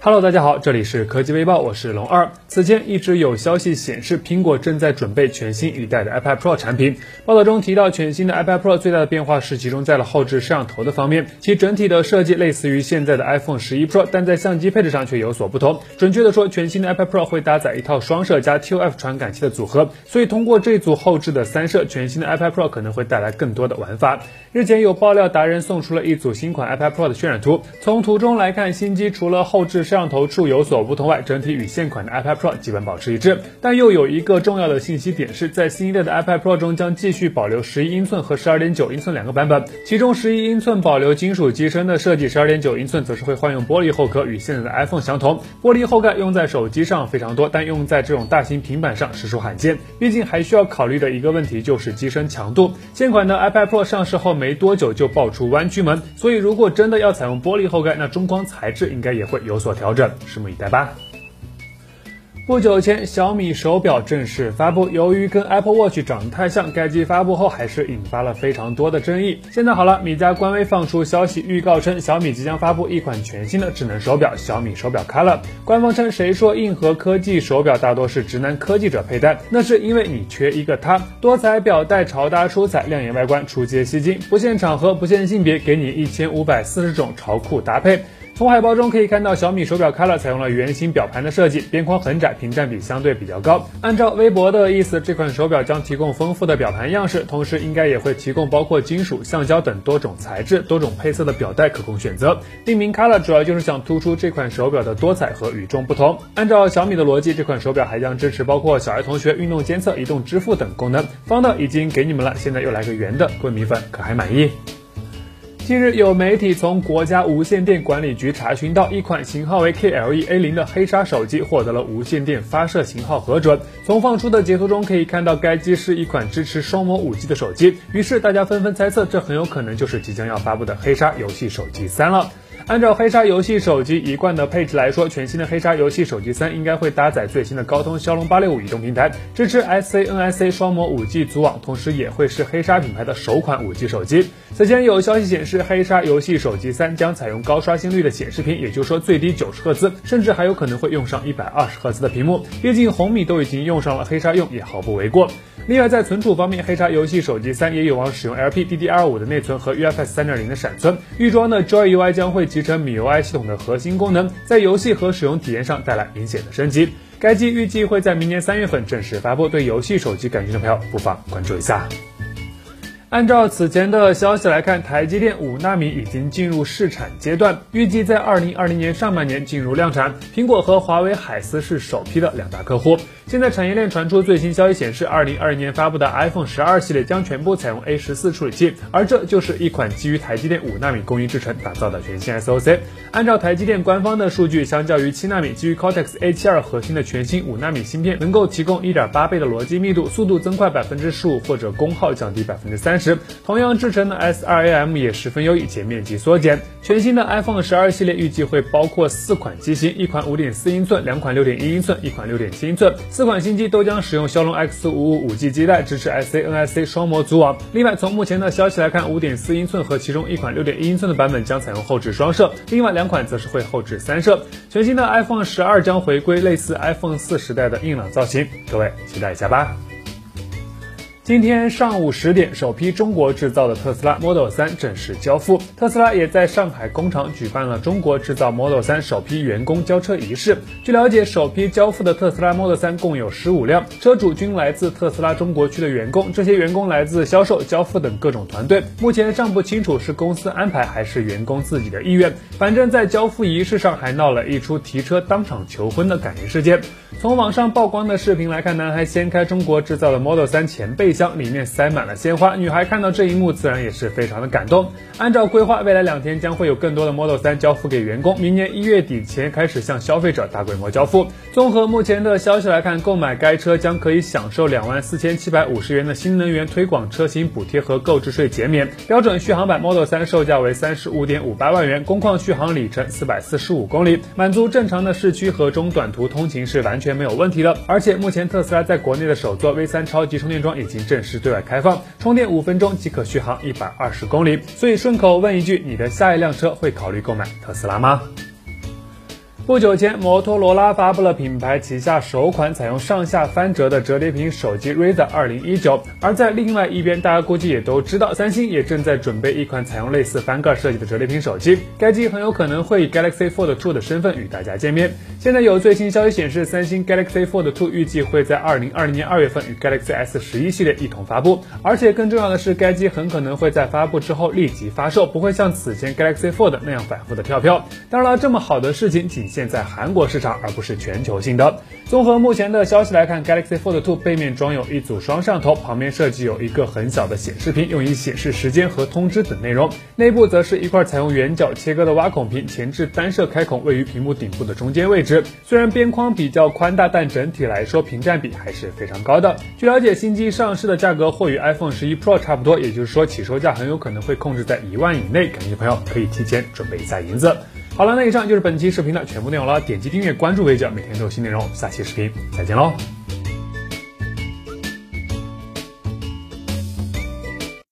[0.00, 2.30] Hello，大家好，这里是科技微报，我是龙二。
[2.46, 6.96] 此前一直有消息显示，苹果正在准备全新一代的 iPad Pro 产品。
[7.26, 15.80] 报道中提到，全新的 iPad Pro 最大的变化是集中在了后置摄像头的方面，其整体的设计类似于现在的 iPhone 十一 Pro，但在相机配置上却有所不同。
[15.98, 24.20] 准确的说，全新的 iPad Pro 会搭载一套双摄加 ToF 传感器的组合，所以通过这组后置的三摄，全新的 iPad Pro 可能会带来更多的玩法。
[24.52, 33.40] 日前有爆料达人送出了一组新款 iPad Pro 的渲染图，从图中来看，新机除了后置摄像头处有所不同外，整体与现款的 iPad Pro 基本保持一致。
[33.62, 45.40] 但又有一个重要的信息点是，在新一代的 iPad Pro 中将继续保留十一英寸和十二点九英寸两个版本，其中十一英寸保留金属机身的设计，十二点九英寸则是会换用玻璃后壳，与现在的 iPhone 相同。
[45.62, 49.78] 玻璃后盖用在手机上非常多，但用在这种大型平板上实属罕见。
[49.98, 52.72] 毕竟还需要考虑的一个问题就是机身强度。
[52.92, 60.10] 现款的 iPad Pro 上市后没多久就爆出弯曲门，所以如果真的要采用玻璃后盖，那中框材质应该也会有所调整。
[60.26, 60.90] 拭目以待吧。
[62.46, 64.88] 不久前，小米手表正式发布。
[64.88, 69.38] 由于跟 Apple Watch 长得太像，该机发布后还是引发了非常多的争议。
[69.50, 75.40] 现在好了，米家官微放出消息预告称，小米即将发布一款全新的智能手表——小米手表 Color。
[75.62, 79.38] 官方称，谁说硬核科技手表大多是直男科技者佩戴？
[79.50, 80.98] 那是因为你缺一个它。
[81.20, 88.02] 多彩表带潮搭出彩，亮眼外观出街吸睛，不限场合，不限性别，给你一千五百四十种潮酷搭配。
[88.38, 93.68] 从海报中可以看到，小米手表 Color 采用了圆形表盘的设计，边框很窄，屏占比相对比较高。
[93.80, 102.38] 按照微博的意思，这款手表将提供丰富的表盘样式，同时应该也会提供包括金属、橡胶等多种材质、多种配色的表带可供选择。
[102.64, 106.16] 命名 Color 主要就是想突出这款手表的多彩和与众不同。
[106.36, 111.04] 按照小米的逻辑，这款手表还将支持包括小爱同学、运动监测、移动支付等功能。
[111.24, 114.48] 方的已经给你们了，现在又来个圆的，各位米粉可还满意？
[115.68, 123.60] 近日，有媒体从国家无线电管理局查询到，一款型号为 KLE A 零的黑鲨手机获得了无线电发射型号核准。
[123.84, 127.76] 从放出的截图中可以看到，该机是一款支持双模五 G 的手机。
[127.92, 132.30] 于是大家纷纷猜测，这很有可能就是即将要发布的黑鲨游戏手机三了。
[132.66, 144.28] 按照黑鲨游戏手机一贯的配置来说，全新的黑鲨游戏手机三应该会搭载最新的高通骁龙八六五移动平台，支持 SC NSA 双模 5G 组网，同时也会是黑鲨品牌的首款 5G 手机。
[144.54, 152.44] 此前有消息显示，黑鲨游戏手机三将采用高刷新率的显示屏，也就是说最低九十赫兹，甚至还有可能会用上一百二十赫兹的屏幕。
[152.60, 155.30] 毕竟红米都已经用上了，黑鲨用也毫不为过。
[155.66, 160.96] 另外在存储方面，黑鲨游戏手机三也有望使用 LPDDR5 的内存和 UFS 三点零的闪存。
[161.18, 166.88] 预装的 Joy UI 将会集成 MIUI 系统的核心功能，在游戏和使用体验上带来明显的升级。
[167.20, 171.88] 该机预计会在明年三月份正式发布，对游戏手机感兴趣的朋友不妨关注一下。
[173.10, 180.14] 按照此前的消息来看，台积电五纳米已经进入试产阶段，预计在二零二零年上半年进入量产。
[180.36, 182.98] 苹果和华为海思是首批的两大客户。
[183.26, 192.78] 现在产业链传出最新消息显示，二零二零年发布的 iPhone 十二系列将全部采用 A 十四处理器，而这就是一款基于台积电五纳米工艺制程打造的全新 SoC。
[193.10, 202.97] 按照台积电官方的数据，相较于七纳米基于 Cortex A 七二核心的全新五纳米芯片，能够提供一点八倍的逻辑密度，速度增快百分之十五，或者功耗降低百分之三。
[202.98, 206.60] 十，同样制成的 S2AM 也十分优异，且面积缩减。
[206.82, 212.94] 全新的 iPhone 十二系列预计会包括四款机型，一款五点四英寸，两款六点一英寸，一款六点七英寸。
[213.10, 217.58] 四款新机都将使用骁龙 X 五五五 G 基带，支持 SC NSA 双模组网。
[217.72, 224.46] 另外，从目前的消息来看，五点四英寸和其中一款六点一英寸的版本将采用后置双摄，另外两款则是会后置三摄。
[224.70, 229.87] 全新的 iPhone 十二将回归类似 iPhone 四时代的硬朗造型，各位期待一下吧。
[231.28, 235.60] 今天上午十点，首批中国制造的特斯拉 Model 3正式交付。
[235.76, 240.56] 特斯拉也在上海工厂举办了中国制造 Model 3首批员工交车仪式。
[240.82, 246.32] 据了解，首批交付的特斯拉 Model 3共有十五辆，车主均来自特斯拉中国区的员工。
[246.32, 252.34] 这些员工来自销售、交付等各种团队，目前尚不清楚是公司安排还是员工自己的意愿。
[252.58, 256.80] 反正，在交付仪式上还闹了一出提车当场求婚的感人事件。
[257.20, 262.54] 从网上曝光的视频来看，男孩掀开中国制造的 Model 3前备箱，里面塞满了鲜花。
[262.54, 264.92] 女孩看到这一幕，自然也是非常的感动。
[265.18, 271.26] 按照规划，未来两天将会有更多的 Model 3交付给员工，明年一月底前开始向消费者大规模交付。
[271.52, 278.88] 综合目前的消息来看，购买该车将可以享受两万四千七百五十元的新能源推广车型补贴和购置税减免。
[279.08, 287.76] 标准续航版 Model 3售价为三十五点五八万元，工况续航里程四百四十五公里，满足正常的市区和中短途通勤是完全没有问题的。
[287.86, 294.60] 而且目前特斯拉在国内的首座 V3 超级充电桩已经正式对外开放，充电五分钟即可续航一百二十公里。
[294.76, 298.22] 所以顺口问一句，你的下一辆车会考虑购买特斯拉吗？
[299.68, 306.00] 不久前，摩托罗拉发布了品牌旗下首款采用上下翻折的折叠屏手机 Razr 2019。
[306.22, 311.80] 而在另外一边，大家估计也都知道，三星也正在准备一款采用类似翻盖设计的折叠屏手机。
[311.98, 315.12] 该机很有可能会以 Galaxy Fold 2的身份与大家见面。
[315.38, 321.62] 现在有最新消息显示，三星 Galaxy Fold 2预计会在2020年2月份与 Galaxy S 十一系列一同发布。
[321.82, 327.86] 而且更重要的是，该机很可能会在发布之后立即发售，不会像此前 Galaxy Fold 那样反复的跳票。
[328.08, 329.57] 当然了，这么好的事情仅限。
[329.58, 331.82] 现在韩国市场，而不是全球性的。
[332.06, 339.90] 综合目前的消息来看，Galaxy Fold 2背面装有一组双摄像头，旁边设计有一个很小的显示屏，用以显示时间和通知等内容。
[340.14, 345.42] 内部则是一块采用圆角切割的挖孔屏，前置单摄开孔位于屏幕顶部的中间位置。
[345.64, 349.56] 虽然边框比较宽大，但整体来说屏占比还是非常高的。
[349.76, 355.48] 据了解，新机上市的价格或与 iPhone 十一 Pro 差不多，也就是说起售价很有可能会控制在一万以内。
[355.48, 357.56] 感兴趣朋友可以提前准备一下银子。
[357.98, 359.80] 好了，那以上就是本期视频的全部内容了。
[359.80, 361.68] 点击订阅关注微教，每天都有新内容。
[361.74, 362.92] 下期视频再见喽！